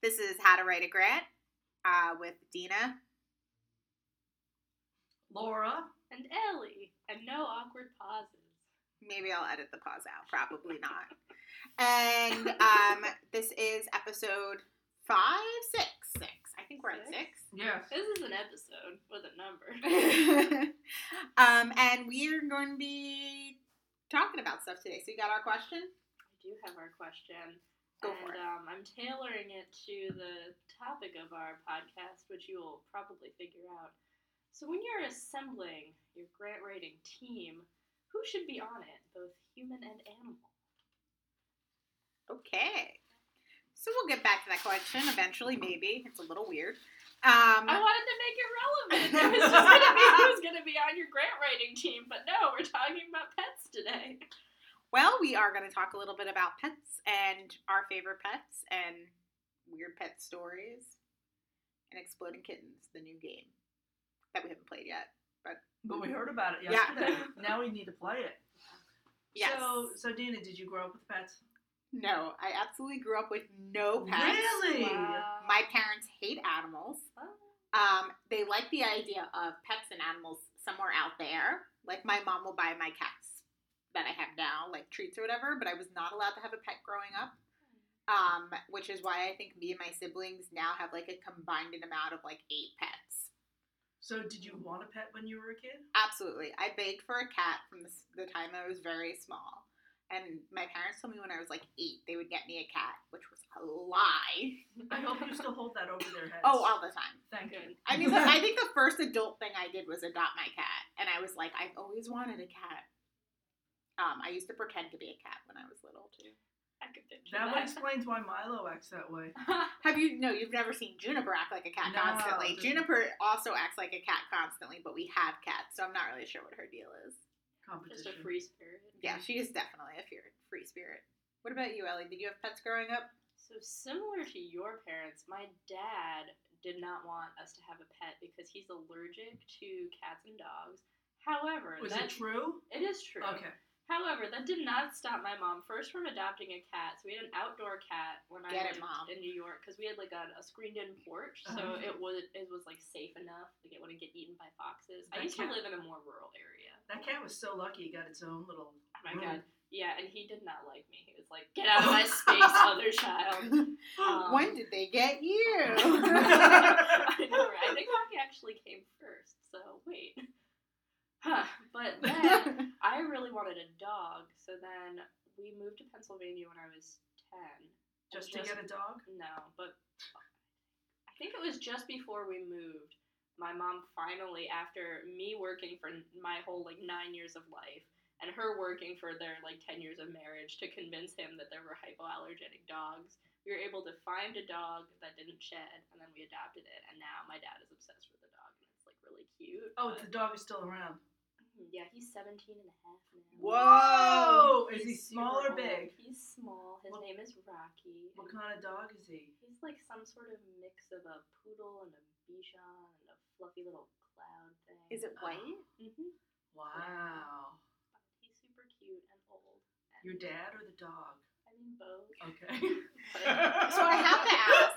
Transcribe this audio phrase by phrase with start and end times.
[0.00, 1.24] This is How to Write a Grant
[1.84, 2.94] uh, with Dina.
[5.34, 5.74] Laura.
[6.12, 6.92] And Ellie.
[7.08, 8.46] And no awkward pauses.
[9.02, 10.30] Maybe I'll edit the pause out.
[10.30, 11.10] Probably not.
[11.82, 14.62] And um, this is episode
[15.02, 16.30] five, six, six.
[16.54, 17.34] I think we're at six.
[17.52, 17.82] Yes.
[17.90, 19.66] This is an episode with a number.
[21.38, 23.58] um, and we're going to be
[24.12, 25.02] talking about stuff today.
[25.04, 25.90] So you got our question?
[26.22, 27.58] I do have our question.
[28.02, 28.38] Go and.
[28.38, 33.66] Um, I'm tailoring it to the topic of our podcast, which you will probably figure
[33.82, 33.94] out.
[34.52, 37.66] So, when you're assembling your grant writing team,
[38.12, 40.48] who should be on it, both human and animal?
[42.30, 42.98] Okay.
[43.78, 46.02] So we'll get back to that question eventually, maybe.
[46.02, 46.74] It's a little weird.
[47.22, 49.10] Um, I wanted to make it relevant.
[49.18, 52.06] It was just going to be who's going to be on your grant writing team,
[52.10, 54.18] but no, we're talking about pets today.
[54.92, 58.64] Well, we are going to talk a little bit about pets and our favorite pets
[58.70, 58.96] and
[59.70, 60.96] weird pet stories
[61.92, 63.48] and Exploding Kittens, the new game
[64.34, 65.12] that we haven't played yet.
[65.44, 66.72] But but we heard about it Yeah.
[66.72, 67.16] yesterday.
[67.40, 68.36] now we need to play it.
[69.34, 69.52] Yes.
[69.58, 71.34] So, so Dina, did you grow up with pets?
[71.90, 74.36] no, I absolutely grew up with no pets.
[74.62, 74.82] Really?
[74.84, 75.40] Wow.
[75.48, 76.98] My parents hate animals.
[77.16, 77.24] Oh.
[77.72, 81.64] Um, they like the idea of pets and animals somewhere out there.
[81.86, 83.17] Like my mom will buy my cats
[83.94, 86.52] that I have now, like treats or whatever, but I was not allowed to have
[86.52, 87.32] a pet growing up.
[88.08, 91.76] Um, which is why I think me and my siblings now have like a combined
[91.76, 93.28] amount of like eight pets.
[94.00, 95.84] So, did you want a pet when you were a kid?
[95.92, 96.56] Absolutely.
[96.56, 99.68] I begged for a cat from the, the time I was very small.
[100.08, 102.66] And my parents told me when I was like eight they would get me a
[102.72, 104.56] cat, which was a lie.
[104.88, 106.40] I hope you still hold that over their heads.
[106.48, 107.20] Oh, all the time.
[107.28, 107.76] thank you.
[107.84, 111.12] I mean, I think the first adult thing I did was adopt my cat, and
[111.12, 112.88] I was like, I've always wanted a cat.
[113.98, 116.30] Um, I used to pretend to be a cat when I was little too.
[116.78, 117.66] I could picture That that.
[117.66, 119.34] explains why Milo acts that way.
[119.82, 120.22] Have you?
[120.22, 122.54] No, you've never seen Juniper act like a cat No, constantly.
[122.54, 126.14] just- Juniper also acts like a cat constantly, but we have cats, so I'm not
[126.14, 127.18] really sure what her deal is.
[127.18, 128.14] Just Competition.
[128.14, 128.80] a free spirit.
[129.02, 131.02] Yeah, she is definitely a fear, free spirit.
[131.42, 132.06] What about you, Ellie?
[132.08, 133.10] Did you have pets growing up?
[133.36, 136.30] So similar to your parents, my dad
[136.62, 140.80] did not want us to have a pet because he's allergic to cats and dogs.
[141.26, 142.62] However, Was that it true?
[142.70, 143.22] it is true.
[143.36, 143.50] Okay.
[143.88, 147.00] However, that did not stop my mom first from adopting a cat.
[147.00, 149.08] So we had an outdoor cat when I Get it, Mom.
[149.08, 151.80] in New York because we had like a, a screened-in porch, so Uh-huh.
[151.88, 153.48] it was it was like safe enough.
[153.64, 155.08] Like it wouldn't get eaten by foxes.
[155.08, 156.76] I That used to live in a more rural area.
[156.92, 158.76] That cat was so lucky it got its own little.
[158.76, 159.24] Oh my room.
[159.24, 159.40] god.
[159.72, 161.04] Yeah, and he did not like me.
[161.08, 163.52] He was like, "Get out of my space, other child."
[164.00, 165.44] Um, when did they get you?
[165.76, 167.72] I know, right?
[167.72, 169.36] I think Rocky actually came first.
[169.52, 170.12] So wait.
[171.20, 171.44] Huh.
[171.74, 174.98] But then I really wanted a dog, so then
[175.38, 176.98] we moved to Pennsylvania when I was
[177.30, 177.70] ten.
[178.10, 178.98] Just to get a dog?
[179.06, 179.78] No, but
[181.06, 182.98] I think it was just before we moved.
[183.38, 187.86] My mom finally, after me working for my whole like nine years of life,
[188.18, 191.62] and her working for their like ten years of marriage to convince him that there
[191.62, 196.10] were hypoallergenic dogs, we were able to find a dog that didn't shed, and then
[196.10, 196.82] we adopted it.
[196.90, 199.70] And now my dad is obsessed with the dog, and it's like really cute.
[199.78, 200.98] Oh, but- the dog is still around.
[201.72, 203.22] Yeah, he's 17 and a half now.
[203.42, 204.68] Whoa!
[204.74, 205.90] Is he He's small super or big?
[205.90, 205.98] old.
[205.98, 206.80] He's small.
[206.82, 208.10] His What- name is Rocky.
[208.14, 209.34] What and kind of dog is he?
[209.42, 213.64] He's like some sort of mix of a poodle and a Bichon and a fluffy
[213.66, 214.78] little cloud thing.
[214.90, 215.38] Is it white?
[215.80, 216.12] hmm
[216.54, 217.58] Wow.
[218.20, 219.62] He's super cute and old.
[219.94, 221.18] And Your dad or the dog?
[221.46, 222.06] I mean both.
[222.34, 222.50] Okay.
[223.74, 224.76] So I have to ask,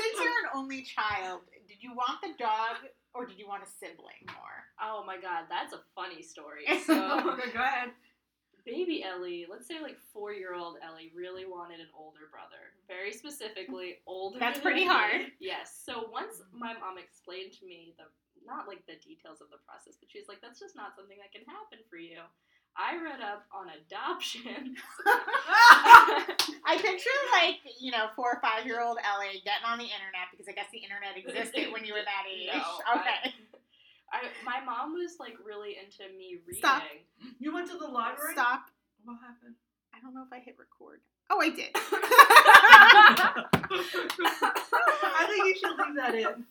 [0.00, 3.66] since you're an only child, did you want the dog or did you want a
[3.68, 4.58] sibling more?
[4.80, 6.64] Oh my god, that's a funny story.
[6.86, 6.94] So
[7.36, 7.90] okay, go ahead.
[8.64, 12.72] baby Ellie, let's say like four year old Ellie, really wanted an older brother.
[12.88, 14.38] Very specifically, older.
[14.38, 14.90] That's pretty me.
[14.90, 15.32] hard.
[15.40, 15.80] Yes.
[15.84, 18.04] So once my mom explained to me the
[18.44, 21.30] not like the details of the process, but she's like, that's just not something that
[21.30, 22.18] can happen for you.
[22.76, 24.76] I read up on adoption.
[26.64, 30.32] I picture like, you know, four or five year old Ellie getting on the internet
[30.32, 32.48] because I guess the internet existed when you were that age.
[32.48, 33.34] No, okay.
[34.12, 36.60] I, my mom was like really into me reading.
[36.60, 36.82] Stop.
[37.38, 38.32] You went to the library?
[38.32, 38.68] Stop.
[39.04, 39.56] What happened?
[39.94, 41.00] I don't know if I hit record.
[41.30, 41.70] Oh, I did.
[45.12, 46.44] I think you should leave that in.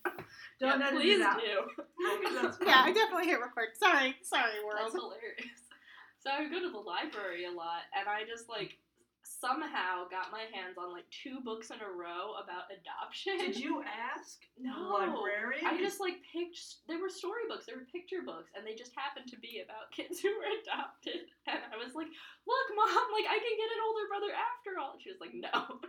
[0.60, 2.66] Don't yeah, please do.
[2.66, 3.70] Yeah, I definitely hit record.
[3.78, 4.16] Sorry.
[4.22, 4.80] Sorry, world.
[4.82, 5.14] That's world.
[5.14, 5.62] hilarious.
[6.22, 8.78] So I would go to the library a lot, and I just like
[9.26, 13.38] somehow got my hands on like two books in a row about adoption.
[13.42, 14.70] Did you ask No.
[14.70, 15.66] the librarian?
[15.66, 16.86] I just like picked.
[16.86, 17.66] They were storybooks.
[17.66, 21.26] They were picture books, and they just happened to be about kids who were adopted.
[21.50, 22.10] And I was like,
[22.46, 25.34] "Look, mom, like I can get an older brother after all." And she was like,
[25.34, 25.82] "No."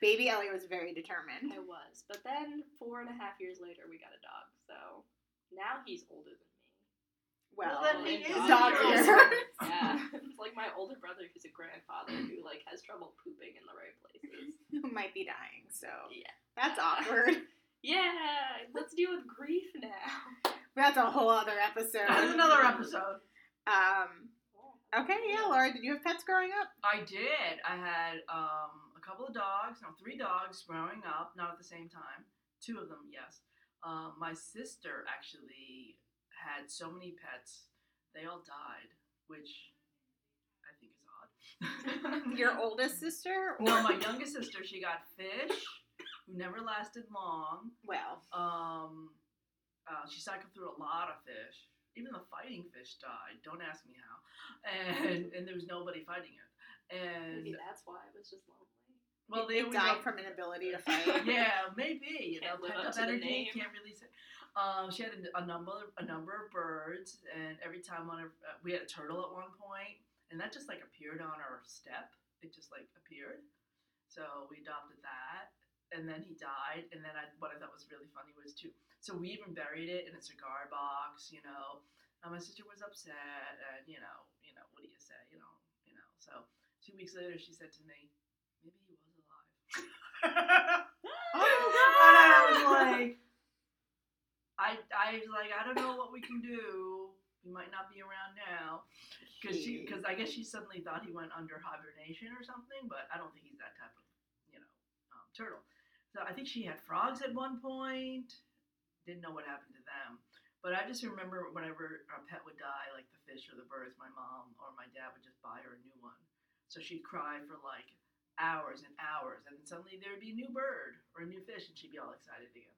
[0.00, 1.48] Baby Ellie was very determined.
[1.52, 2.04] I was.
[2.08, 4.46] But then four and a half years later, we got a dog.
[4.68, 4.76] So
[5.52, 6.53] now he's older than me.
[7.56, 9.06] Well, Well, then he in is dog yours.
[9.62, 13.64] Yeah, it's like my older brother who's a grandfather who like has trouble pooping in
[13.64, 14.54] the right places.
[14.70, 15.64] who might be dying.
[15.70, 16.34] So Yeah.
[16.56, 17.34] that's awkward.
[17.82, 18.12] Yeah,
[18.74, 20.50] let's deal with grief now.
[20.74, 22.08] That's a whole other episode.
[22.08, 23.20] That is another episode.
[23.66, 24.30] Um.
[24.94, 26.68] Okay, yeah, Laura, did you have pets growing up?
[26.86, 27.58] I did.
[27.66, 31.64] I had um, a couple of dogs, no, three dogs growing up, not at the
[31.66, 32.22] same time.
[32.62, 33.40] Two of them, yes.
[33.82, 35.98] Um, my sister actually
[36.36, 37.68] had so many pets,
[38.14, 38.90] they all died,
[39.26, 39.72] which
[40.64, 41.30] I think is odd.
[42.38, 43.56] Your oldest sister?
[43.58, 43.64] Or...
[43.64, 45.64] no, my youngest sister, she got fish,
[46.26, 47.70] who never lasted long.
[47.86, 49.10] Well, Um,
[49.86, 51.68] uh, she cycled through a lot of fish.
[51.96, 53.38] Even the fighting fish died.
[53.44, 54.16] Don't ask me how.
[54.66, 56.50] And and there was nobody fighting it.
[56.90, 58.64] And Maybe that's why it was just lonely.
[59.28, 61.24] Well, they died from inability to fight.
[61.26, 62.36] yeah, maybe.
[62.36, 63.46] You know, Can't live pent up up to the energy name.
[63.54, 64.10] can't release it.
[64.54, 68.30] Um, she had a, a number a number of birds, and every time one of
[68.46, 69.98] uh, we had a turtle at one point,
[70.30, 72.12] and that just like appeared on our step.
[72.44, 73.42] It just like appeared.
[74.06, 75.50] So we adopted that,
[75.90, 76.86] and then he died.
[76.94, 78.70] And then I, what I thought was really funny was too.
[79.02, 81.34] So we even buried it in a cigar box.
[81.34, 81.82] You know,
[82.22, 85.18] and my sister was upset, and you know, you know, what do you say?
[85.34, 85.50] You know,
[85.82, 86.08] you know.
[86.22, 86.46] So
[86.84, 88.23] two weeks later, she said to me, "Maybe he was
[90.24, 90.84] alive."
[91.34, 92.14] Oh god!
[92.14, 93.18] I was like,
[94.58, 97.10] I I was like, I don't know what we can do.
[97.42, 98.88] He might not be around now,
[99.36, 102.88] because she because I guess she suddenly thought he went under hibernation or something.
[102.88, 104.04] But I don't think he's that type of
[104.48, 104.70] you know
[105.12, 105.60] um, turtle.
[106.14, 108.32] So I think she had frogs at one point.
[109.04, 110.22] Didn't know what happened to them.
[110.64, 113.92] But I just remember whenever a pet would die, like the fish or the birds,
[114.00, 116.16] my mom or my dad would just buy her a new one.
[116.72, 117.84] So she'd cry for like
[118.38, 121.40] hours and hours, and then suddenly there would be a new bird or a new
[121.44, 122.72] fish, and she'd be all excited again.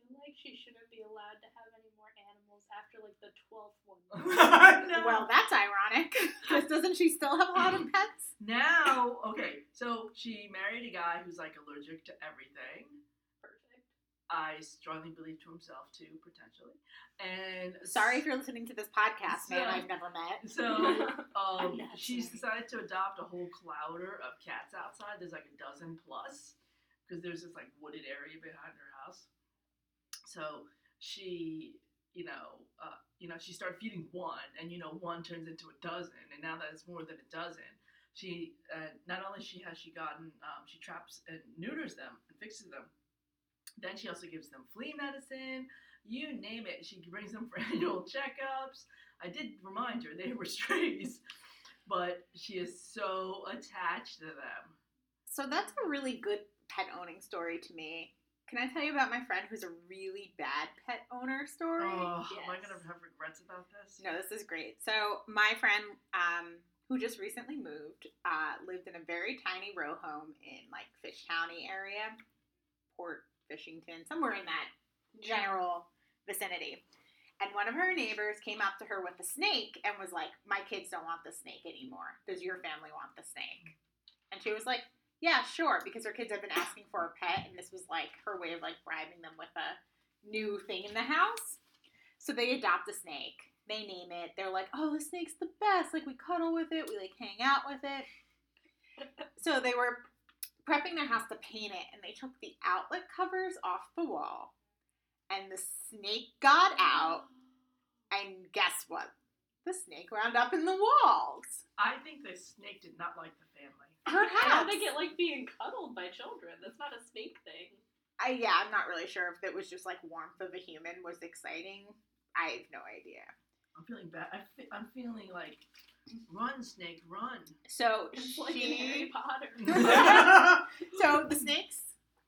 [0.00, 3.28] I feel like she shouldn't be allowed to have any more animals after like the
[3.48, 4.00] twelfth one.
[4.88, 5.04] No.
[5.04, 6.16] Well, that's ironic.
[6.40, 8.32] Because doesn't she still have a lot of pets?
[8.40, 12.86] now, okay, so she married a guy who's like allergic to everything.
[14.30, 16.76] I strongly believe to himself too, potentially.
[17.18, 19.66] And Sorry if you're listening to this podcast, man.
[19.66, 20.44] I've never met.
[20.44, 20.64] So
[21.36, 25.16] um, she's decided to adopt a whole clouder of cats outside.
[25.18, 26.54] There's like a dozen plus
[27.06, 29.24] because there's this like wooded area behind her house.
[30.26, 31.80] So she,
[32.12, 35.66] you know, uh, you know, she started feeding one, and you know, one turns into
[35.72, 37.66] a dozen, and now that it's more than a dozen.
[38.14, 42.38] She uh, not only she has she gotten um, she traps and neuters them and
[42.38, 42.82] fixes them.
[43.82, 45.66] Then she also gives them flea medicine.
[46.06, 46.84] You name it.
[46.84, 48.84] She brings them for annual checkups.
[49.22, 51.20] I did remind her they were strays,
[51.88, 54.64] but she is so attached to them.
[55.26, 58.14] So that's a really good pet owning story to me.
[58.48, 61.90] Can I tell you about my friend who's a really bad pet owner story?
[61.92, 62.64] Oh, am I Yes.
[62.68, 64.00] gonna have regrets about this?
[64.02, 64.82] No, this is great.
[64.82, 65.84] So my friend,
[66.14, 66.56] um,
[66.88, 71.52] who just recently moved, uh, lived in a very tiny row home in like Fishtown
[71.68, 72.16] area,
[72.96, 74.68] Port Fishington, somewhere in that
[75.20, 75.86] general
[76.26, 76.84] vicinity.
[77.40, 80.30] And one of her neighbors came up to her with a snake and was like,
[80.46, 82.18] "My kids don't want the snake anymore.
[82.26, 83.78] Does your family want the snake?"
[84.32, 84.84] And she was like,
[85.20, 88.10] "Yeah, sure," because her kids have been asking for a pet, and this was like
[88.24, 89.78] her way of like bribing them with a
[90.28, 91.58] new thing in the house.
[92.18, 93.54] So they adopt a snake.
[93.68, 94.32] They name it.
[94.36, 95.94] They're like, "Oh, the snake's the best.
[95.94, 96.88] Like we cuddle with it.
[96.88, 98.04] We like hang out with it."
[99.38, 100.07] so they were
[100.68, 104.54] prepping their house to paint it, and they took the outlet covers off the wall,
[105.30, 105.58] and the
[105.88, 107.24] snake got out.
[108.12, 109.08] And guess what?
[109.66, 111.44] The snake wound up in the walls.
[111.76, 113.88] I think the snake did not like the family.
[114.08, 114.48] I Perhaps.
[114.48, 116.56] don't think it like being cuddled by children.
[116.64, 117.76] That's not a snake thing.
[118.16, 121.04] I, yeah, I'm not really sure if it was just like warmth of a human
[121.04, 121.84] was exciting.
[122.34, 123.22] I have no idea.
[123.76, 124.32] I'm feeling bad.
[124.32, 125.60] I fe- I'm feeling like,
[126.32, 127.38] run, snake, run.
[127.66, 129.50] So It's like she, Harry Potter.
[131.00, 131.76] so the snakes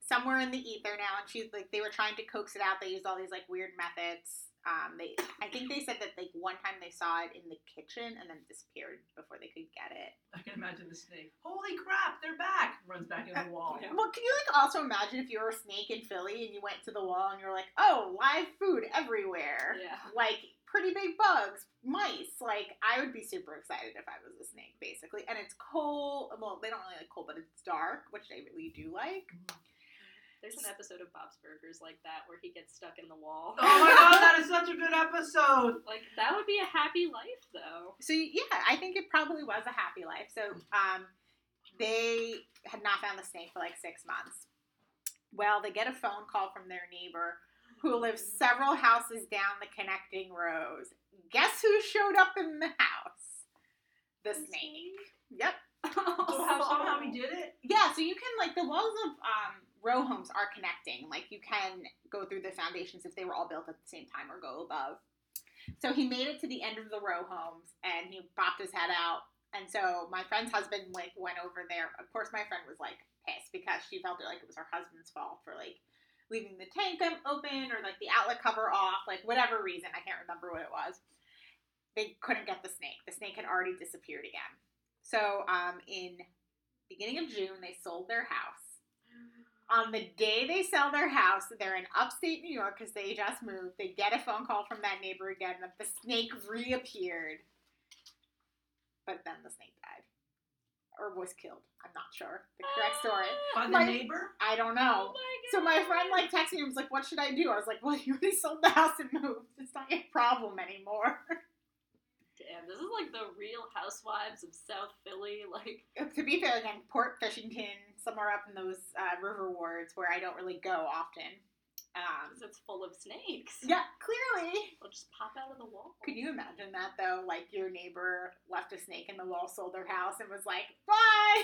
[0.07, 2.81] somewhere in the ether now, and she's like, they were trying to coax it out.
[2.81, 4.47] They used all these like weird methods.
[4.69, 7.57] Um, they, I think they said that like one time they saw it in the
[7.65, 10.13] kitchen and then disappeared before they could get it.
[10.37, 11.33] I can imagine the snake.
[11.41, 12.85] Holy crap, they're back!
[12.87, 13.79] Runs back in the wall.
[13.81, 13.89] Yeah.
[13.97, 16.61] Well, can you like also imagine if you were a snake in Philly and you
[16.61, 19.97] went to the wall and you're like, oh, live food everywhere, Yeah.
[20.13, 22.39] like pretty big bugs, mice.
[22.39, 25.27] Like I would be super excited if I was a snake, basically.
[25.27, 26.31] And it's cold.
[26.39, 29.27] Well, they don't really like cold, but it's dark, which they really do like.
[30.41, 33.61] There's an episode of Bob's Burgers like that where he gets stuck in the wall.
[33.61, 35.85] Oh my god, that is such a good episode.
[35.85, 37.99] Like that would be a happy life though.
[38.01, 40.33] So yeah, I think it probably was a happy life.
[40.33, 41.05] So um,
[41.79, 44.49] they had not found the snake for like six months.
[45.33, 47.37] Well, they get a phone call from their neighbor
[47.83, 50.93] who lives several houses down the connecting rows.
[51.33, 53.47] Guess who showed up in the house?
[54.25, 55.01] The snake.
[55.31, 55.55] Yep.
[55.95, 57.55] So how he did it?
[57.63, 61.09] Yeah, so you can like the walls of um, row homes are connecting.
[61.09, 64.07] Like you can go through the foundations if they were all built at the same
[64.07, 64.99] time or go above.
[65.81, 68.73] So he made it to the end of the row homes and he popped his
[68.73, 69.25] head out.
[69.57, 71.97] And so my friend's husband like went over there.
[71.99, 74.69] Of course, my friend was like pissed because she felt it like it was her
[74.71, 75.81] husband's fault for like
[76.31, 79.91] leaving the tank open or like the outlet cover off, like whatever reason.
[79.93, 81.01] I can't remember what it was.
[81.97, 83.03] They couldn't get the snake.
[83.07, 84.53] The snake had already disappeared again.
[85.03, 86.19] So um, in
[86.89, 88.67] beginning of June, they sold their house.
[89.71, 93.43] On the day they sell their house, they're in upstate New York because they just
[93.43, 93.75] moved.
[93.79, 97.39] They get a phone call from that neighbor again that the snake reappeared.
[99.07, 99.80] But then the snake.
[101.01, 101.65] Or was killed.
[101.83, 102.43] I'm not sure.
[102.59, 103.25] The correct story.
[103.55, 104.33] By the My- neighbor?
[104.41, 105.15] I don't Oh know.
[105.17, 105.51] my god.
[105.51, 107.51] So my friend like texted me and was like, What should I do?
[107.51, 109.47] I was like, Well, you already sold the house and moved.
[109.59, 111.19] It's not your problem anymore.
[112.39, 115.43] Damn, this is like the real housewives of South Philly.
[115.53, 120.09] Like, to be fair, again, Port Fishington, somewhere up in those uh, river wards where
[120.11, 121.37] I don't really go often.
[121.99, 123.59] Um, it's full of snakes.
[123.67, 124.79] yeah, clearly.
[124.79, 125.99] They'll just pop out of the wall.
[126.07, 127.27] Could you imagine that though?
[127.27, 130.71] Like your neighbor left a snake in the wall, sold their house, and was like,
[130.87, 131.43] "Bye."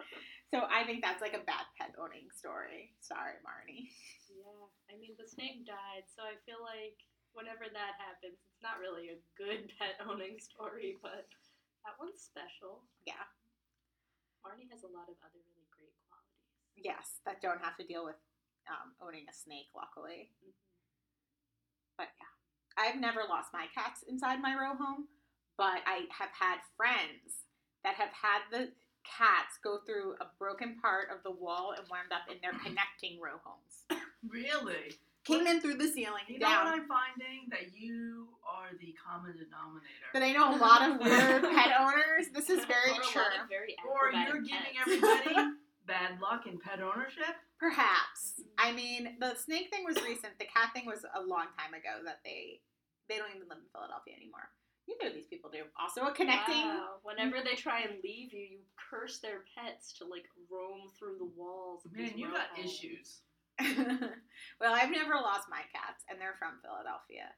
[0.52, 2.96] so I think that's like a bad pet owning story.
[3.04, 3.92] Sorry, Marnie.
[4.32, 6.96] Yeah, I mean the snake died, so I feel like
[7.36, 11.28] whenever that happens, it's not really a good pet owning story, but
[11.84, 12.82] that one's special.
[13.04, 13.28] Yeah.
[14.40, 16.80] Marnie has a lot of other really great qualities.
[16.80, 18.16] Yes, that don't have to deal with
[18.70, 19.68] um, owning a snake.
[19.74, 20.30] Luckily,
[21.96, 22.32] but yeah,
[22.82, 25.08] I've never lost my cats inside my row home,
[25.56, 27.44] but I have had friends
[27.84, 28.70] that have had the
[29.04, 33.20] cats go through a broken part of the wall and wound up in their connecting
[33.20, 34.02] row homes.
[34.28, 34.98] Really?
[35.24, 36.74] Came in through the ceiling You know what.
[36.74, 37.48] I'm finding?
[37.50, 40.08] That you are the common denominator.
[40.12, 42.28] But I know a lot of weird pet owners.
[42.32, 43.20] This is very Or true.
[43.22, 45.04] lot very or you're giving pets.
[45.34, 45.52] everybody
[45.88, 47.34] bad luck in pet ownership?
[47.58, 48.44] Perhaps.
[48.60, 50.38] I mean, the snake thing was recent.
[50.38, 52.60] The cat thing was a long time ago that they
[53.08, 54.52] they don't even live in Philadelphia anymore.
[54.84, 55.64] Neither of these people do.
[55.80, 56.64] Also a connecting.
[56.64, 57.00] Wow.
[57.02, 61.32] Whenever they try and leave you, you curse their pets to like roam through the
[61.36, 61.84] walls.
[61.84, 62.68] Of Man, you got homes.
[62.68, 63.08] issues.
[64.62, 67.32] well, I've never lost my cats, and they're from Philadelphia.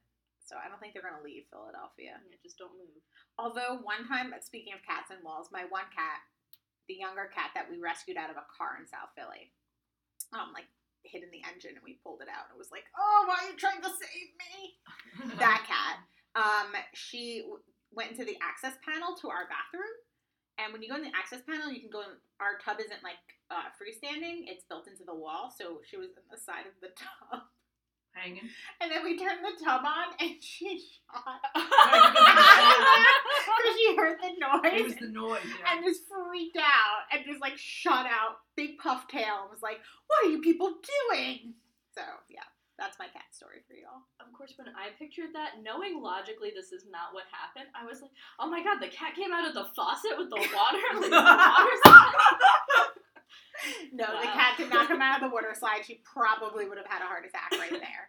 [0.44, 2.18] So I don't think they're gonna leave Philadelphia.
[2.18, 3.02] Yeah, just don't move.
[3.38, 6.22] Although one time, speaking of cats and walls, my one cat,
[6.88, 9.52] the younger cat that we rescued out of a car in South Philly,
[10.32, 10.66] um, like
[11.02, 12.52] hid in the engine and we pulled it out.
[12.52, 14.54] It was like, oh, why are you trying to save me?
[15.42, 15.96] That cat.
[16.36, 19.90] Um, she w- went into the access panel to our bathroom,
[20.58, 22.06] and when you go in the access panel, you can go.
[22.06, 23.18] in Our tub isn't like
[23.50, 25.50] uh, freestanding; it's built into the wall.
[25.50, 27.48] So she was in the side of the tub,
[28.12, 28.48] Hanging.
[28.80, 31.40] and then we turned the tub on, and she shot.
[33.50, 35.40] Because she heard the noise was the noise.
[35.44, 35.74] Yeah.
[35.76, 39.78] and just freaked out and just like shot out, big puff tail, and was like,
[40.06, 40.74] "What are you people
[41.10, 41.54] doing?"
[41.94, 42.46] So yeah,
[42.78, 44.04] that's my cat story for y'all.
[44.20, 48.00] Of course, when I pictured that, knowing logically this is not what happened, I was
[48.00, 50.84] like, oh my god, the cat came out of the faucet with the water.
[50.96, 51.76] Like, the water
[53.92, 55.84] No, the cat did not come out of the water slide.
[55.84, 58.04] She probably would have had a heart attack right there.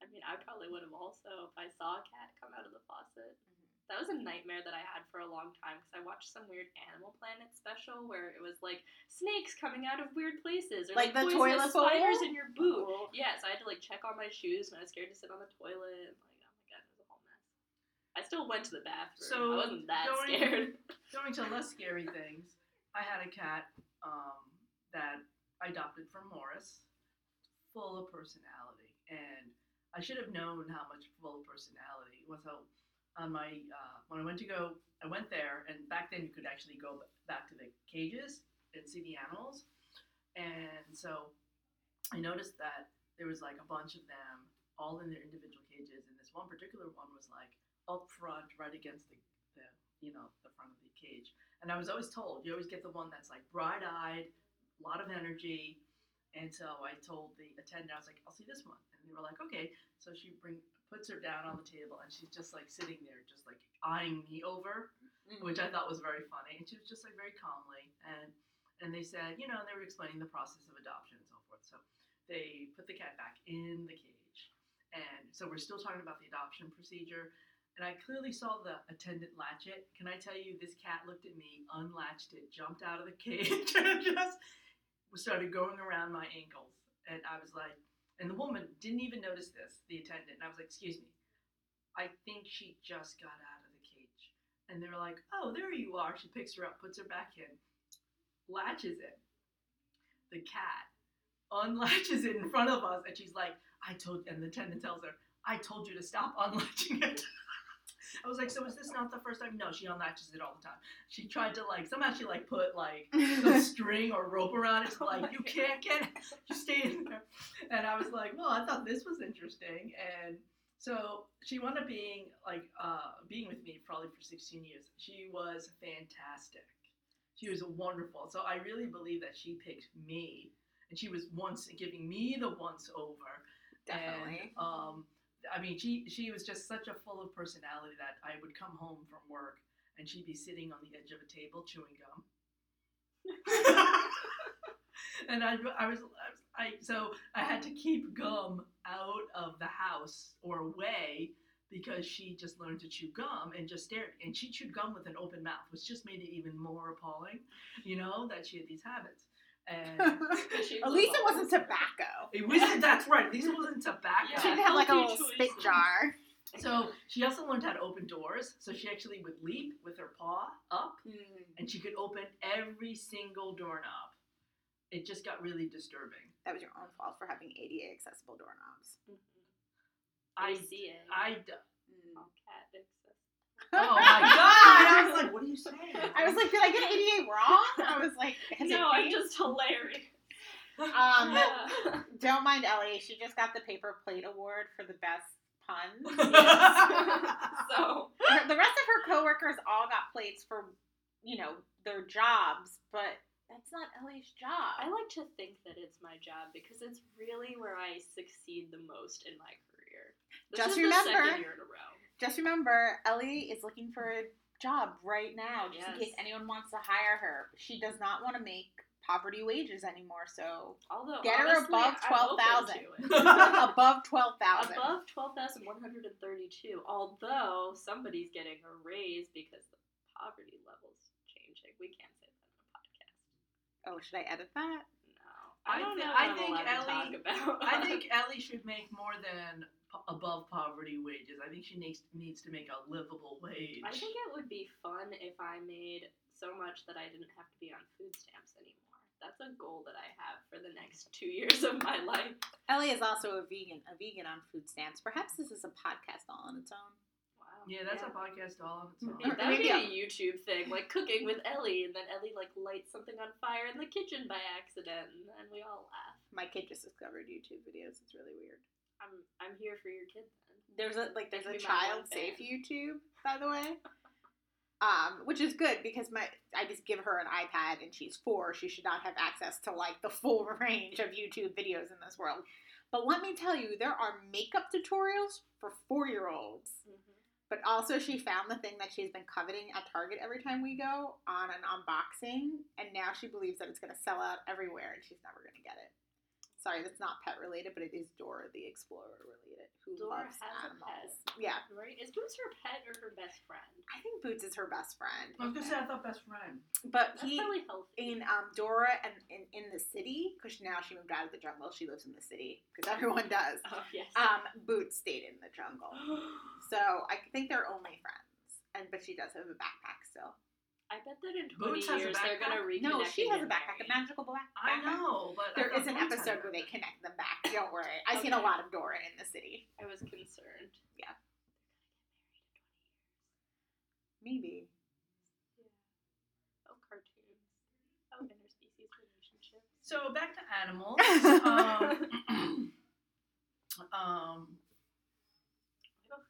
[0.00, 2.72] I mean, I probably would have also if I saw a cat come out of
[2.72, 3.36] the faucet.
[3.36, 3.64] Mm-hmm.
[3.86, 6.42] That was a nightmare that I had for a long time because I watched some
[6.50, 10.98] weird Animal Planet special where it was like snakes coming out of weird places or
[10.98, 11.86] Like like, the poisonous toilet bowl?
[11.86, 12.82] spiders in your boot.
[12.82, 13.06] Ooh.
[13.14, 15.18] Yeah, so I had to like check on my shoes when I was scared to
[15.18, 16.10] sit on the toilet.
[16.10, 17.42] And, like, oh my god, it was a whole mess.
[18.18, 19.28] I still went to the bathroom.
[19.30, 20.68] So, I wasn't that going- scared.
[21.14, 22.58] Going to less scary things,
[22.90, 23.70] I had a cat
[24.06, 24.46] um,
[24.94, 25.18] that
[25.58, 26.86] I adopted from Morris,
[27.74, 29.50] full of personality, and
[29.92, 32.46] I should have known how much full of personality was.
[32.46, 32.64] So
[33.18, 36.32] on my uh, when I went to go, I went there, and back then you
[36.32, 39.66] could actually go back to the cages and see the animals,
[40.36, 41.32] and so
[42.14, 44.46] I noticed that there was like a bunch of them
[44.76, 47.56] all in their individual cages, and this one particular one was like
[47.88, 49.16] up front, right against the,
[49.56, 49.66] the
[50.04, 51.32] you know the front of the cage.
[51.66, 55.02] And I was always told you always get the one that's like bright-eyed, a lot
[55.02, 55.82] of energy.
[56.38, 58.78] And so I told the attendant, I was like, I'll see this one.
[59.02, 59.74] And they were like, okay.
[59.98, 63.26] So she bring puts her down on the table, and she's just like sitting there,
[63.26, 64.94] just like eyeing me over,
[65.26, 65.42] mm-hmm.
[65.42, 66.54] which I thought was very funny.
[66.54, 68.30] And she was just like very calmly, and
[68.78, 71.42] and they said, you know, and they were explaining the process of adoption and so
[71.50, 71.66] forth.
[71.66, 71.82] So
[72.30, 74.54] they put the cat back in the cage,
[74.94, 77.34] and so we're still talking about the adoption procedure.
[77.76, 79.88] And I clearly saw the attendant latch it.
[79.92, 83.16] Can I tell you, this cat looked at me, unlatched it, jumped out of the
[83.20, 84.40] cage, and just
[85.14, 86.72] started going around my ankles.
[87.08, 87.76] And I was like,
[88.16, 90.40] and the woman didn't even notice this, the attendant.
[90.40, 91.12] And I was like, excuse me,
[91.96, 94.22] I think she just got out of the cage.
[94.72, 96.16] And they were like, oh, there you are.
[96.16, 97.52] She picks her up, puts her back in,
[98.48, 99.20] latches it.
[100.32, 100.88] The cat
[101.52, 103.54] unlatches it in front of us, and she's like,
[103.86, 105.12] I told, and the attendant tells her,
[105.46, 107.22] I told you to stop unlatching it.
[108.24, 109.56] I was like, so is this not the first time?
[109.56, 110.78] No, she unlatches it all the time.
[111.08, 113.08] She tried to like somehow she like put like
[113.42, 114.90] some string or rope around it.
[114.92, 116.08] to, Oh like you can't get it.
[116.48, 117.22] You stay in there.
[117.70, 119.92] And I was like, well, I thought this was interesting.
[120.26, 120.36] And
[120.78, 124.86] so she wound up being like uh, being with me probably for 16 years.
[124.96, 126.64] She was fantastic.
[127.34, 128.28] She was wonderful.
[128.30, 130.52] So I really believe that she picked me,
[130.90, 133.44] and she was once giving me the once over.
[133.86, 134.40] Definitely.
[134.40, 135.04] And, um,
[135.54, 138.76] I mean, she she was just such a full of personality that I would come
[138.78, 139.58] home from work
[139.98, 142.24] and she'd be sitting on the edge of a table chewing gum.
[145.28, 145.98] and I, I was
[146.56, 151.30] I so I had to keep gum out of the house or away
[151.70, 155.06] because she just learned to chew gum and just stared and she chewed gum with
[155.06, 157.40] an open mouth, which just made it even more appalling,
[157.84, 159.24] you know, that she had these habits.
[159.68, 160.00] And
[160.84, 162.30] At least it wasn't tobacco.
[162.32, 164.28] it wasn't that's right, these wasn't tobacco.
[164.32, 164.40] Yeah.
[164.42, 166.14] She didn't like a healthy little spit jar.
[166.58, 168.54] So she also learned how to open doors.
[168.60, 171.42] So she actually would leap with her paw up Mm.
[171.58, 174.14] and she could open every single doorknob.
[174.92, 176.22] It just got really disturbing.
[176.44, 178.98] That was your own fault for having ADA accessible doorknobs.
[179.10, 179.18] Mhm.
[180.36, 180.94] I, ACA.
[181.12, 181.52] I, d-
[181.90, 182.22] Mm.
[183.72, 184.22] Oh, cat access.
[184.22, 184.86] my god!
[184.86, 185.96] I was like, what are you saying?
[186.14, 187.66] I was like, did I get ADA wrong?
[187.88, 190.06] I was like, has no, it I'm just hilarious.
[190.78, 191.36] Um,
[192.20, 193.00] don't mind Ellie.
[193.00, 195.24] She just got the paper plate award for the best
[195.64, 196.04] puns.
[197.72, 198.10] so
[198.48, 200.66] the rest of her coworkers all got plates for,
[201.24, 203.16] you know, their jobs, but
[203.48, 204.76] that's not Ellie's job.
[204.78, 208.82] I like to think that it's my job because it's really where I succeed the
[208.84, 210.12] most in my career.
[210.50, 211.40] This Just is remember-
[212.20, 212.64] the second year in a row.
[212.66, 214.22] Just remember, Ellie is looking for a
[214.60, 217.46] job right now, just in case anyone wants to hire her.
[217.56, 218.72] She does not want to make
[219.06, 222.76] poverty wages anymore, so Although Get her above 12,000.
[223.70, 224.74] above twelve thousand.
[224.76, 226.82] above twelve thousand one hundred and thirty-two.
[226.88, 229.78] Although somebody's getting a raise because the
[230.16, 230.98] poverty level's
[231.30, 231.70] changing.
[231.78, 233.14] We can't say that in a podcast.
[233.86, 234.82] Oh, should I edit that?
[234.82, 235.30] No,
[235.68, 236.10] I I don't know.
[236.10, 237.22] I think Ellie-
[237.62, 241.38] I think Ellie should make more than po- above poverty wages.
[241.44, 243.82] I think she needs needs to make a livable wage.
[243.84, 247.48] I think it would be fun if I made so much that I didn't have
[247.48, 248.82] to be on food stamps anymore.
[249.24, 252.36] That's a goal that I have for the next two years of my life.
[252.68, 255.00] Ellie is also a vegan, a vegan on food stamps.
[255.00, 256.92] Perhaps this is a podcast all on its own.
[257.40, 257.64] Wow.
[257.64, 259.16] yeah, that's a podcast all on its own.
[259.40, 262.52] That would be a- a YouTube thing, like cooking with Ellie, and then Ellie like
[262.60, 266.20] lights something on fire in the kitchen by accident, and then we all laugh.
[266.36, 267.96] My kid just discovered YouTube videos.
[268.04, 268.60] It's really weird.
[269.00, 270.58] I'm I'm here for your kid then.
[270.76, 272.38] There's a like there's a child safe.
[272.38, 273.76] YouTube, by the way.
[274.82, 278.52] Um, which is good because my I just give her an iPad and she's four.
[278.52, 282.18] She should not have access to like the full range of YouTube videos in this
[282.18, 282.44] world.
[282.92, 286.70] But let me tell you, there are makeup tutorials for four year olds.
[287.48, 290.76] But also, she found the thing that she's been coveting at Target every time we
[290.76, 294.98] go on an unboxing, and now she believes that it's going to sell out everywhere,
[294.98, 295.94] and she's never going to get it.
[296.56, 300.40] Sorry, that's not pet related, but it is Dora the Explorer related, who Dora loves
[300.42, 301.14] has a animals.
[301.38, 301.94] Yeah, Right?
[302.00, 303.70] Is Boots her pet or her best friend?
[303.92, 305.30] I think Boots is her best friend.
[305.38, 306.58] I was gonna say I thought best friend.
[306.90, 307.94] But That's he probably healthy.
[308.18, 311.38] in um Dora and in, in the city because now she moved out of the
[311.38, 311.70] jungle.
[311.70, 313.62] She lives in the city because everyone does.
[313.70, 314.10] oh yes.
[314.18, 315.92] Um, Boots stayed in the jungle,
[316.72, 318.26] so I think they're only friends.
[318.74, 320.34] And but she does have a backpack still.
[320.90, 322.78] I bet that in 20 Boots years they're gonna backpack?
[322.78, 322.82] reconnect.
[322.82, 324.46] No, she has a backpack, a magical black.
[324.54, 327.42] I know, but There is an episode where they connect them back.
[327.52, 327.98] Don't worry.
[328.06, 329.66] I've seen a lot of Dora in the city.
[329.82, 330.70] I was concerned.
[330.96, 331.10] Yeah.
[334.22, 334.68] Maybe.
[336.70, 337.42] Oh, cartoons.
[338.14, 339.66] Oh, interspecies relationships.
[339.82, 340.98] So back to animals.
[341.46, 342.06] um,
[343.92, 344.65] um, I have a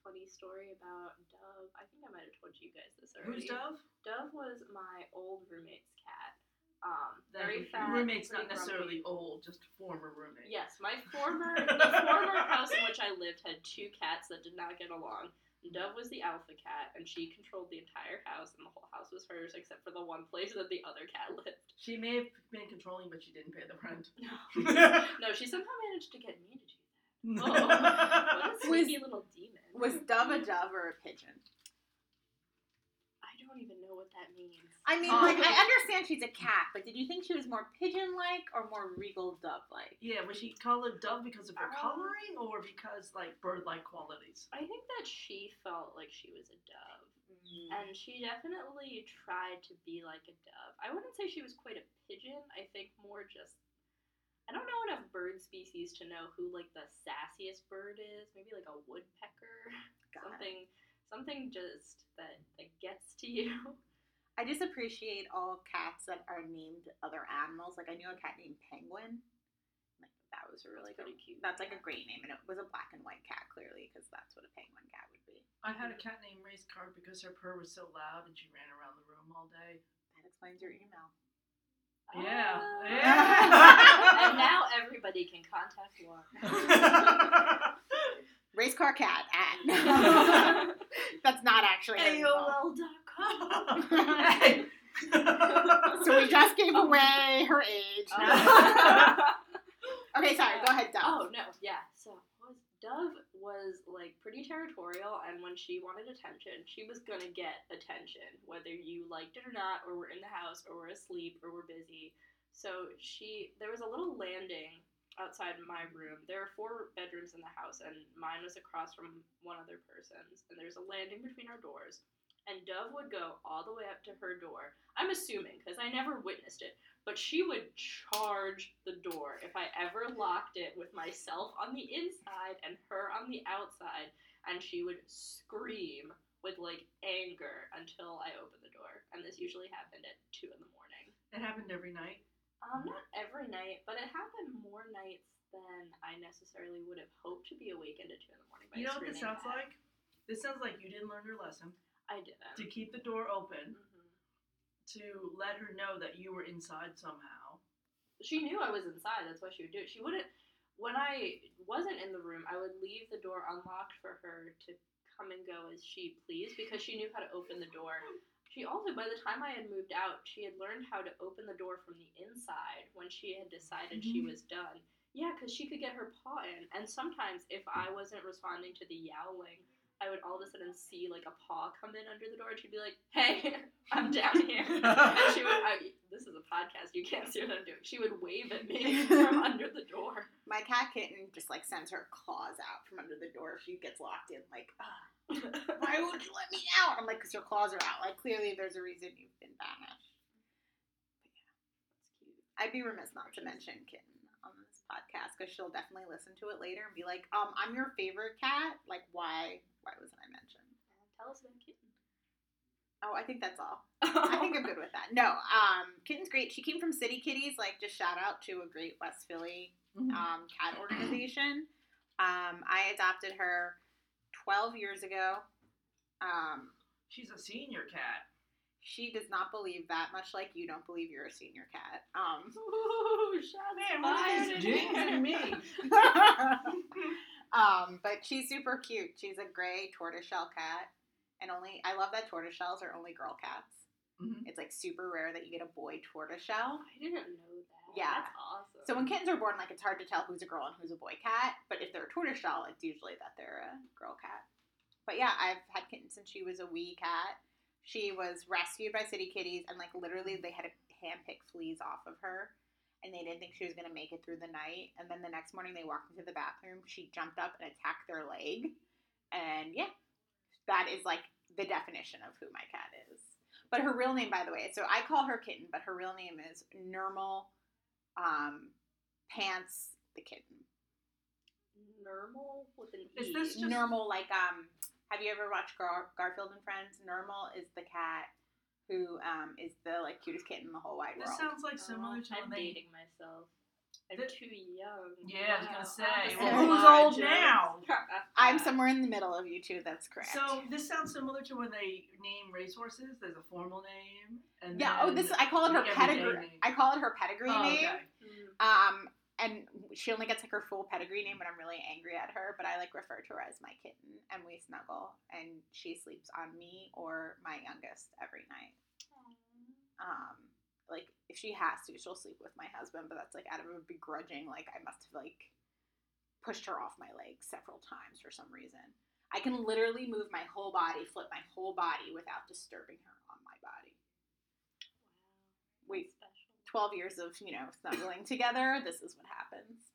[0.07, 1.67] funny story about Dove.
[1.75, 3.43] I think I might have told you guys this already.
[3.43, 3.83] who's Dove?
[4.07, 6.39] Dove was my old roommate's cat.
[6.87, 7.91] Um, very fat.
[7.91, 9.11] roommate's not necessarily grumpy.
[9.11, 10.47] old, just former roommate.
[10.47, 14.55] Yes, my former the former house in which I lived had two cats that did
[14.55, 15.35] not get along.
[15.75, 19.11] Dove was the alpha cat, and she controlled the entire house, and the whole house
[19.11, 21.59] was hers except for the one place that the other cat lived.
[21.75, 24.07] She may have been controlling, but she didn't pay the rent.
[24.23, 24.71] No,
[25.19, 27.51] no she somehow managed to get me to do that.
[27.51, 29.66] Oh, what a sneaky little demon.
[29.79, 31.37] Was Dove a dove or a pigeon?
[33.23, 34.73] I don't even know what that means.
[34.87, 35.23] I mean, Oh.
[35.23, 38.71] like I understand she's a cat, but did you think she was more pigeon-like or
[38.71, 39.99] more regal dove-like?
[40.01, 44.49] Yeah, was she colored dove because of her Um, coloring or because like bird-like qualities?
[44.53, 47.05] I think that she felt like she was a dove.
[47.79, 50.75] And she definitely tried to be like a dove.
[50.83, 52.43] I wouldn't say she was quite a pigeon.
[52.59, 53.55] I think more just.
[54.47, 58.31] I don't know enough bird species to know who like the sassiest bird is.
[58.39, 59.59] Maybe like a woodpecker.
[60.15, 60.23] Got it.
[60.39, 60.59] something,
[61.11, 63.75] something just that that gets to you.
[64.39, 67.81] I just appreciate all cats that are named other animals.
[67.81, 69.19] Like I knew a cat named Penguin.
[69.97, 71.17] Like that was a really That's good.
[71.17, 71.41] pretty cute.
[71.41, 74.07] That's like a great name, and it was a black and white cat, clearly, because
[74.13, 75.41] that's what a penguin cat would be.
[75.65, 78.53] I had a cat named Race Car because her purr was so loud and she
[78.53, 79.81] ran around the room all day.
[80.15, 81.11] That explains your email.
[82.15, 82.85] Yeah, Ah.
[82.89, 84.29] yeah.
[84.29, 86.25] and now everybody can contact Laura.
[88.55, 89.59] Race car cat at.
[91.25, 91.99] that's not actually.
[91.99, 93.83] AOL.com.
[94.41, 94.65] hey.
[96.05, 98.09] So we just gave away her age.
[98.17, 99.17] Oh.
[100.17, 100.55] okay, sorry.
[100.65, 101.03] Go ahead, Dove.
[101.05, 101.73] Oh no, yeah.
[101.95, 102.23] So was
[102.87, 108.31] Dove was like pretty territorial, and when she wanted attention, she was gonna get attention,
[108.47, 111.51] whether you liked it or not, or were in the house, or were asleep, or
[111.51, 112.15] were busy.
[112.55, 114.87] So she, there was a little landing
[115.19, 116.23] outside my room.
[116.31, 120.47] There are four bedrooms in the house, and mine was across from one other person's.
[120.49, 122.07] And there's a landing between our doors.
[122.47, 124.79] And Dove would go all the way up to her door.
[124.95, 129.71] I'm assuming because I never witnessed it, but she would charge the door if I
[129.79, 134.11] ever locked it with myself on the inside and her on the outside,
[134.51, 136.11] and she would scream
[136.43, 139.07] with like anger until I opened the door.
[139.15, 141.07] And this usually happened at two in the morning.
[141.31, 142.27] It happened every night.
[142.67, 147.47] Um, not every night, but it happened more nights than I necessarily would have hoped
[147.55, 148.67] to be awakened at two in the morning.
[148.75, 149.55] By You know what this sounds at.
[149.55, 149.73] like?
[150.27, 151.71] This sounds like you didn't learn your lesson
[152.11, 152.59] I didn't.
[152.59, 153.96] to keep the door open Mhm.
[154.95, 157.59] To let her know that you were inside somehow.
[158.23, 159.27] She knew I was inside.
[159.27, 159.91] That's why she would do it.
[159.91, 160.25] She wouldn't.
[160.77, 164.71] When I wasn't in the room, I would leave the door unlocked for her to
[165.17, 167.97] come and go as she pleased because she knew how to open the door.
[168.49, 171.45] She also, by the time I had moved out, she had learned how to open
[171.45, 174.27] the door from the inside when she had decided she Mhm.
[174.33, 174.81] was done.
[175.13, 176.69] Yeah, because she could get her paw in.
[176.73, 179.65] And sometimes, if I wasn't responding to the yowling,
[180.01, 182.53] I would all of a sudden see like a paw come in under the door,
[182.53, 183.57] and she'd be like, "Hey,
[183.93, 185.61] I'm down here." and she would.
[185.65, 186.93] I, this is a podcast.
[186.93, 187.81] You can't see what I'm doing.
[187.83, 190.29] She would wave at me from under the door.
[190.45, 193.81] My cat kitten just like sends her claws out from under the door if she
[193.81, 194.45] gets locked in.
[194.53, 196.97] Like, "Ugh, why won't you let me out?
[196.99, 198.05] I'm like, because your claws are out.
[198.05, 200.15] Like, clearly there's a reason you've been banished.
[201.19, 201.59] That's cute.
[202.61, 204.15] I'd be remiss not to mention kitten
[204.47, 207.75] on this podcast because she'll definitely listen to it later and be like, um, I'm
[207.75, 208.79] your favorite cat.
[208.87, 209.59] Like, why?
[209.87, 210.67] Why wasn't I mentioned?
[211.15, 211.87] Tell us about kitten.
[213.07, 213.87] Oh, I think that's all.
[214.03, 215.15] I think I'm good with that.
[215.15, 216.51] No, um, kitten's great.
[216.51, 217.55] She came from City Kitties.
[217.57, 221.67] Like, just shout out to a great West Philly um, cat organization.
[222.19, 223.75] Um, I adopted her
[224.45, 225.37] 12 years ago.
[226.21, 226.71] Um,
[227.09, 228.27] She's a senior cat.
[228.81, 232.03] she does not believe that, much like you don't believe you're a senior cat.
[232.17, 235.37] Um, Ooh, shots Man, what are fired these dings in me?
[237.53, 239.11] Um, but she's super cute.
[239.17, 240.89] She's a gray tortoiseshell cat,
[241.41, 243.87] and only I love that tortoiseshells are only girl cats.
[244.21, 244.47] Mhm.
[244.49, 246.81] It's like super rare that you get a boy tortoiseshell.
[246.81, 247.97] I didn't know that.
[247.97, 248.15] Yeah.
[248.15, 248.81] That's awesome.
[248.87, 250.93] So when kittens are born, like it's hard to tell who's a girl and who's
[250.93, 251.57] a boy cat.
[251.69, 254.45] But if they're a tortoiseshell, it's usually that they're a girl cat.
[255.05, 257.37] But yeah, I've had kittens since she was a wee cat.
[257.85, 260.73] She was rescued by City Kitties, and like literally, they had to
[261.05, 262.51] handpick fleas off of her,
[263.07, 264.91] and they didn't think she was gonna make it through the night.
[264.99, 266.83] And then the next morning, they walked into the bathroom.
[266.87, 268.75] She jumped up and attacked their leg,
[269.33, 269.95] and yeah,
[270.67, 271.23] that is like
[271.57, 273.21] the definition of who my cat is.
[273.71, 276.15] But her real name, by the way, so I call her Kitten, but her real
[276.15, 277.47] name is Nermal
[278.19, 278.71] um,
[279.31, 280.59] Pants the Kitten.
[282.03, 283.33] Nermal with an Is E.
[283.33, 284.67] this just- Nermal, like um,
[285.11, 286.99] have you ever watched Gar- Garfield and Friends?
[287.07, 288.31] Nermal is the cat
[288.89, 291.31] who um is the like cutest kitten in the whole wide This world.
[291.31, 292.57] This sounds like similar to I'm they.
[292.73, 293.49] dating myself.
[294.11, 295.15] I'm The- too young.
[295.27, 296.37] Yeah, I was gonna say.
[296.37, 296.39] Opposite.
[296.39, 297.77] Well, who's old now?
[298.37, 299.81] I'm somewhere in the middle of you two.
[299.85, 300.33] That's correct.
[300.33, 303.17] So this sounds similar to when they name racehorses.
[303.21, 304.99] There's a formal name, and yeah.
[305.03, 306.35] Oh, this I call it her pedigree.
[306.41, 306.51] name.
[306.63, 307.79] I call it her pedigree Oh, name.
[307.79, 307.89] okay.
[308.61, 308.65] Mm.
[308.65, 312.33] Um, and she only gets like her full pedigree name when I'm really angry at
[312.33, 312.57] her.
[312.57, 316.33] But I like refer to her as my kitten, and we snuggle, and she sleeps
[316.33, 318.73] on me or my youngest every night.
[320.01, 320.37] Um,
[320.89, 323.69] like if she has to, she'll sleep with my husband, but that's like out of
[323.69, 324.49] a begrudging.
[324.49, 325.37] Like I must have like
[326.45, 328.83] pushed her off my leg several times for some reason.
[329.35, 333.43] I can literally move my whole body, flip my whole body without disturbing her on
[333.45, 333.99] my body.
[335.85, 335.93] Wow.
[335.93, 336.16] Wait.
[336.67, 339.95] 12 years of, you know, snuggling together, this is what happens.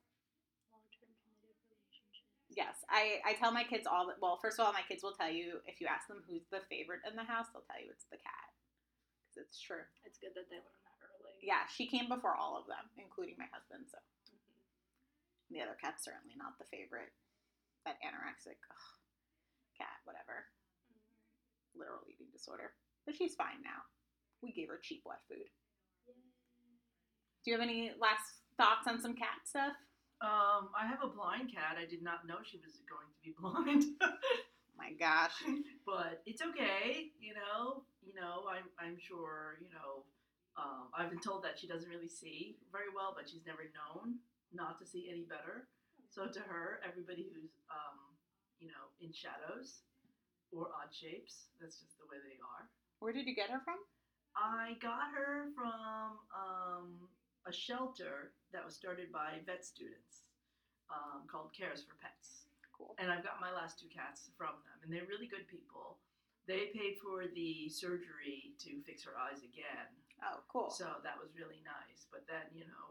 [0.72, 2.26] Long-term committed relationship.
[2.56, 4.20] Yes, I, I tell my kids all that.
[4.24, 6.64] Well, first of all, my kids will tell you if you ask them who's the
[6.72, 8.48] favorite in the house, they'll tell you it's the cat.
[9.28, 9.84] Because it's true.
[10.04, 11.36] It's good that they learn that early.
[11.44, 13.88] Yeah, she came before all of them, including my husband.
[13.92, 14.40] So Mhm.
[15.52, 17.12] the other cat's certainly not the favorite.
[17.86, 18.88] That anorexic ugh,
[19.76, 20.48] cat, whatever,
[21.74, 22.76] literal eating disorder.
[23.06, 23.82] But she's fine now.
[24.42, 25.50] We gave her cheap wet food.
[27.44, 29.74] Do you have any last thoughts on some cat stuff?
[30.22, 31.82] Um, I have a blind cat.
[31.82, 33.98] I did not know she was going to be blind.
[34.78, 35.34] My gosh.
[35.86, 37.82] but it's okay, you know.
[38.06, 40.06] You know, I'm I'm sure, you know,
[40.58, 44.22] um, I've been told that she doesn't really see very well, but she's never known
[44.54, 45.70] not to see any better.
[46.10, 47.98] So to her, everybody who's um,
[48.60, 49.82] you know, in shadows
[50.54, 52.70] or odd shapes, that's just the way they are.
[53.00, 53.82] Where did you get her from?
[54.36, 57.10] I got her from um,
[57.48, 60.28] a shelter that was started by vet students
[60.92, 62.46] um, called Cares for Pets.
[62.76, 62.94] Cool.
[63.00, 65.98] And I've got my last two cats from them, and they're really good people.
[66.50, 69.90] They paid for the surgery to fix her eyes again,
[70.22, 70.70] Oh, cool.
[70.70, 72.06] so that was really nice.
[72.14, 72.86] But then, you know,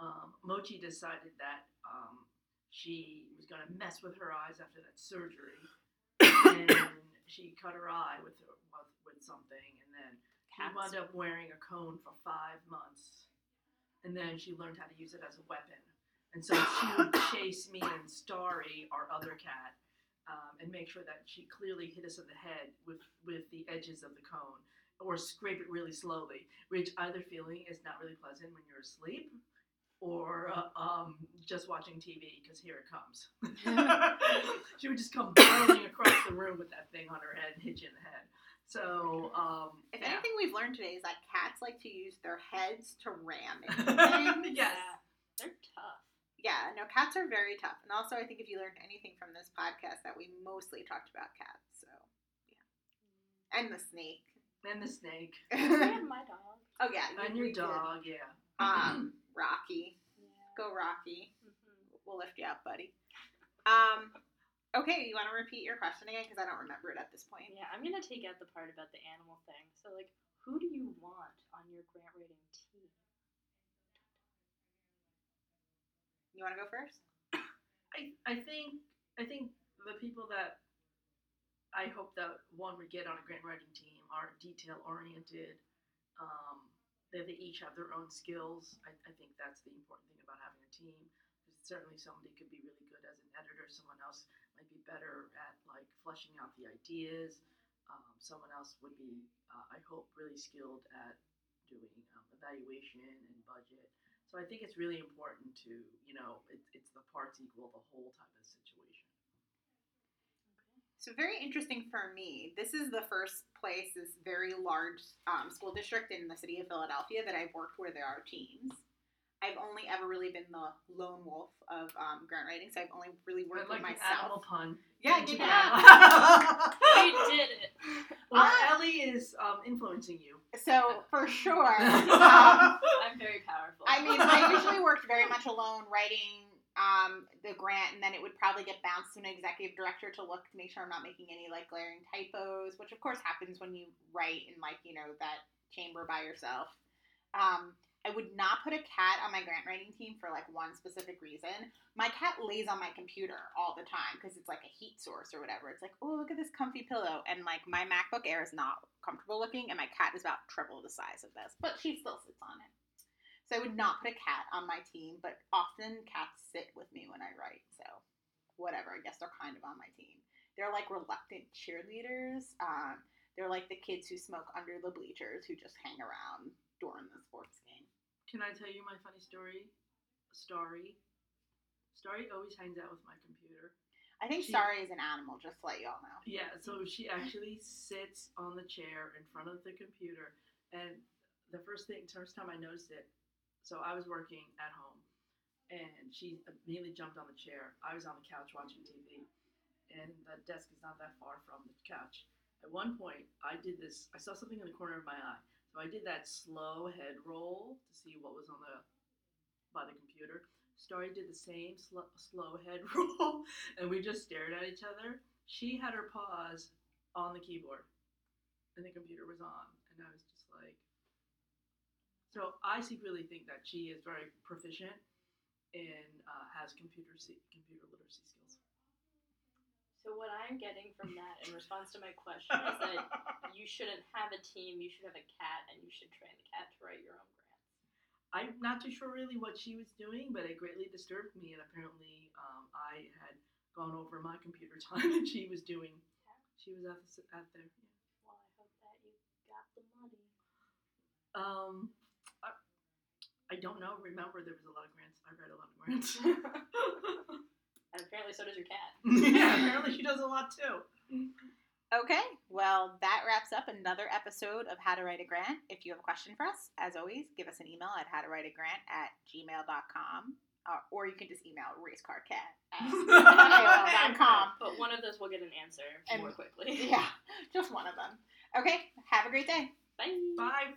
[0.00, 2.24] um, Mochi decided that um,
[2.70, 5.60] she was going to mess with her eyes after that surgery,
[6.20, 6.68] and
[7.26, 8.60] she cut her eye with with,
[9.04, 10.12] with something, and then
[10.52, 13.29] she wound up wearing a cone for five months,
[14.04, 15.78] and then she learned how to use it as a weapon.
[16.34, 19.74] And so she would chase me and Starry, our other cat,
[20.28, 23.66] um, and make sure that she clearly hit us in the head with with the
[23.68, 24.62] edges of the cone,
[25.00, 29.32] or scrape it really slowly, which either feeling is not really pleasant when you're asleep,
[30.00, 33.28] or uh, um, just watching TV because here it comes.
[34.78, 37.62] she would just come barreling across the room with that thing on her head and
[37.62, 38.24] hit you in the head.
[38.70, 40.14] So, um, If yeah.
[40.14, 43.82] anything we've learned today is that cats like to use their heads to ram into
[43.82, 44.54] things.
[44.54, 44.78] yes.
[45.42, 45.98] They're tough.
[46.38, 47.76] Yeah, no, cats are very tough.
[47.82, 51.10] And also, I think if you learned anything from this podcast, that we mostly talked
[51.10, 51.82] about cats.
[51.82, 51.90] So,
[52.54, 53.58] yeah.
[53.58, 54.22] And the snake.
[54.62, 55.34] And the snake.
[55.50, 56.62] And my dog.
[56.78, 57.10] oh, yeah.
[57.26, 57.66] And we your did.
[57.66, 58.30] dog, yeah.
[58.62, 59.98] Um, Rocky.
[60.16, 60.30] Yeah.
[60.56, 61.34] Go, Rocky.
[61.42, 61.98] Mhm.
[62.06, 62.94] We'll lift you up, buddy.
[63.66, 64.14] Um,
[64.76, 66.26] okay, you want to repeat your question again?
[66.26, 67.50] Because I don't remember it at this point.
[67.54, 69.66] Yeah, I'm gonna take out the part about the animal thing.
[69.78, 70.10] So, like,
[70.46, 72.86] who do you want on your grant writing team?
[76.34, 77.02] You want to go first?
[77.96, 78.80] I, I think
[79.18, 79.52] I think
[79.84, 80.62] the people that
[81.74, 85.58] I hope that one would get on a grant writing team are detail oriented.
[86.20, 86.68] Um,
[87.12, 88.78] that they each have their own skills.
[88.86, 90.94] I, I think that's the important thing about having a team.
[91.60, 93.68] Certainly somebody could be really good as an editor.
[93.70, 94.26] Someone else
[94.58, 97.40] might be better at like fleshing out the ideas.
[97.86, 101.18] Um, someone else would be, uh, I hope, really skilled at
[101.70, 103.86] doing um, evaluation and budget.
[104.30, 105.74] So I think it's really important to,
[106.06, 109.10] you know, it, it's the parts equal the whole type of situation.
[111.02, 112.52] So very interesting for me.
[112.60, 116.68] This is the first place, this very large um, school district in the city of
[116.68, 118.76] Philadelphia that I've worked where there are teams.
[119.42, 123.08] I've only ever really been the lone wolf of um, grant writing, so I've only
[123.26, 124.20] really worked with like the myself.
[124.20, 124.76] animal pun.
[125.02, 125.40] Yeah, good you.
[127.00, 127.72] We did it.
[128.30, 128.76] Or Ah.
[128.76, 130.38] Ellie is um, influencing you.
[130.54, 133.82] So for sure, um, I'm very powerful.
[133.88, 136.46] I mean, I usually worked very much alone, writing
[136.78, 140.22] um, the grant, and then it would probably get bounced to an executive director to
[140.22, 143.58] look to make sure I'm not making any like glaring typos, which of course happens
[143.58, 145.42] when you write in like you know that
[145.74, 146.68] chamber by yourself.
[147.34, 147.74] Um,
[148.06, 151.20] I would not put a cat on my grant writing team for like one specific
[151.20, 151.52] reason.
[151.92, 155.36] My cat lays on my computer all the time because it's like a heat source
[155.36, 155.68] or whatever.
[155.68, 157.20] It's like, oh, look at this comfy pillow.
[157.28, 160.80] And like my MacBook Air is not comfortable looking, and my cat is about triple
[160.80, 162.72] the size of this, but she still sits on it.
[163.50, 166.88] So I would not put a cat on my team, but often cats sit with
[166.94, 167.66] me when I write.
[167.74, 167.84] So
[168.56, 170.22] whatever, I guess they're kind of on my team.
[170.56, 172.56] They're like reluctant cheerleaders.
[172.64, 173.02] Um,
[173.36, 177.20] they're like the kids who smoke under the bleachers who just hang around during the
[177.20, 177.69] sports game.
[178.30, 179.66] Can I tell you my funny story?
[180.30, 180.94] Starry.
[181.98, 183.74] Starry always hangs out with my computer.
[184.22, 186.20] I think She- Starry is an animal, just to let you all know.
[186.24, 190.36] Yeah, so she actually sits on the chair in front of the computer,
[190.72, 191.02] and
[191.50, 193.08] the first thing, first time I noticed it,
[193.62, 195.02] so I was working at home,
[195.70, 197.74] and she immediately jumped on the chair.
[197.82, 199.26] I was on the couch watching TV,
[199.90, 202.26] and the desk is not that far from the couch.
[202.62, 204.08] At one point, I did this.
[204.14, 207.22] I saw something in the corner of my eye, so I did that slow head
[207.22, 208.82] roll to see what was on the
[209.70, 210.50] by the computer.
[210.74, 213.46] Starry did the same slow, slow head roll,
[213.78, 215.22] and we just stared at each other.
[215.46, 216.74] she had her paws
[217.14, 217.86] on the keyboard,
[218.74, 220.74] and the computer was on, and I was just like.
[222.30, 224.94] So I secretly think that she is very proficient
[225.74, 227.14] and uh, has computer
[227.50, 228.58] computer literacy skills.
[230.00, 233.04] So what I'm getting from that in response to my question is that
[233.56, 234.80] you shouldn't have a team.
[234.80, 237.28] You should have a cat, and you should train the cat to write your own
[237.36, 237.68] grants.
[238.32, 241.52] I'm not too sure really what she was doing, but it greatly disturbed me.
[241.52, 243.36] And apparently, um, I had
[243.76, 245.92] gone over my computer time, and she was doing.
[246.56, 247.68] She was at the, at there.
[248.24, 249.12] Well, I hope that you
[249.52, 250.24] got the money.
[251.36, 251.92] Um,
[252.40, 252.56] I,
[253.52, 254.00] I don't know.
[254.00, 255.20] Remember, there was a lot of grants.
[255.28, 256.16] I read a lot of grants.
[257.92, 258.90] And apparently, so does your cat.
[259.34, 260.82] yeah, apparently she does a lot too.
[261.90, 265.58] Okay, well, that wraps up another episode of How to Write a Grant.
[265.68, 268.78] If you have a question for us, as always, give us an email at howtowriteagrant
[268.86, 270.34] at gmail.com.
[270.68, 272.46] Uh, or you can just email racecarcat
[272.78, 274.48] at AOL.com.
[274.60, 276.88] But one of those will get an answer And- more quickly.
[276.88, 277.06] Yeah,
[277.52, 278.18] just one of them.
[278.56, 278.76] Okay,
[279.10, 279.70] have a great day.
[279.98, 280.14] Bye.
[280.36, 280.70] Bye.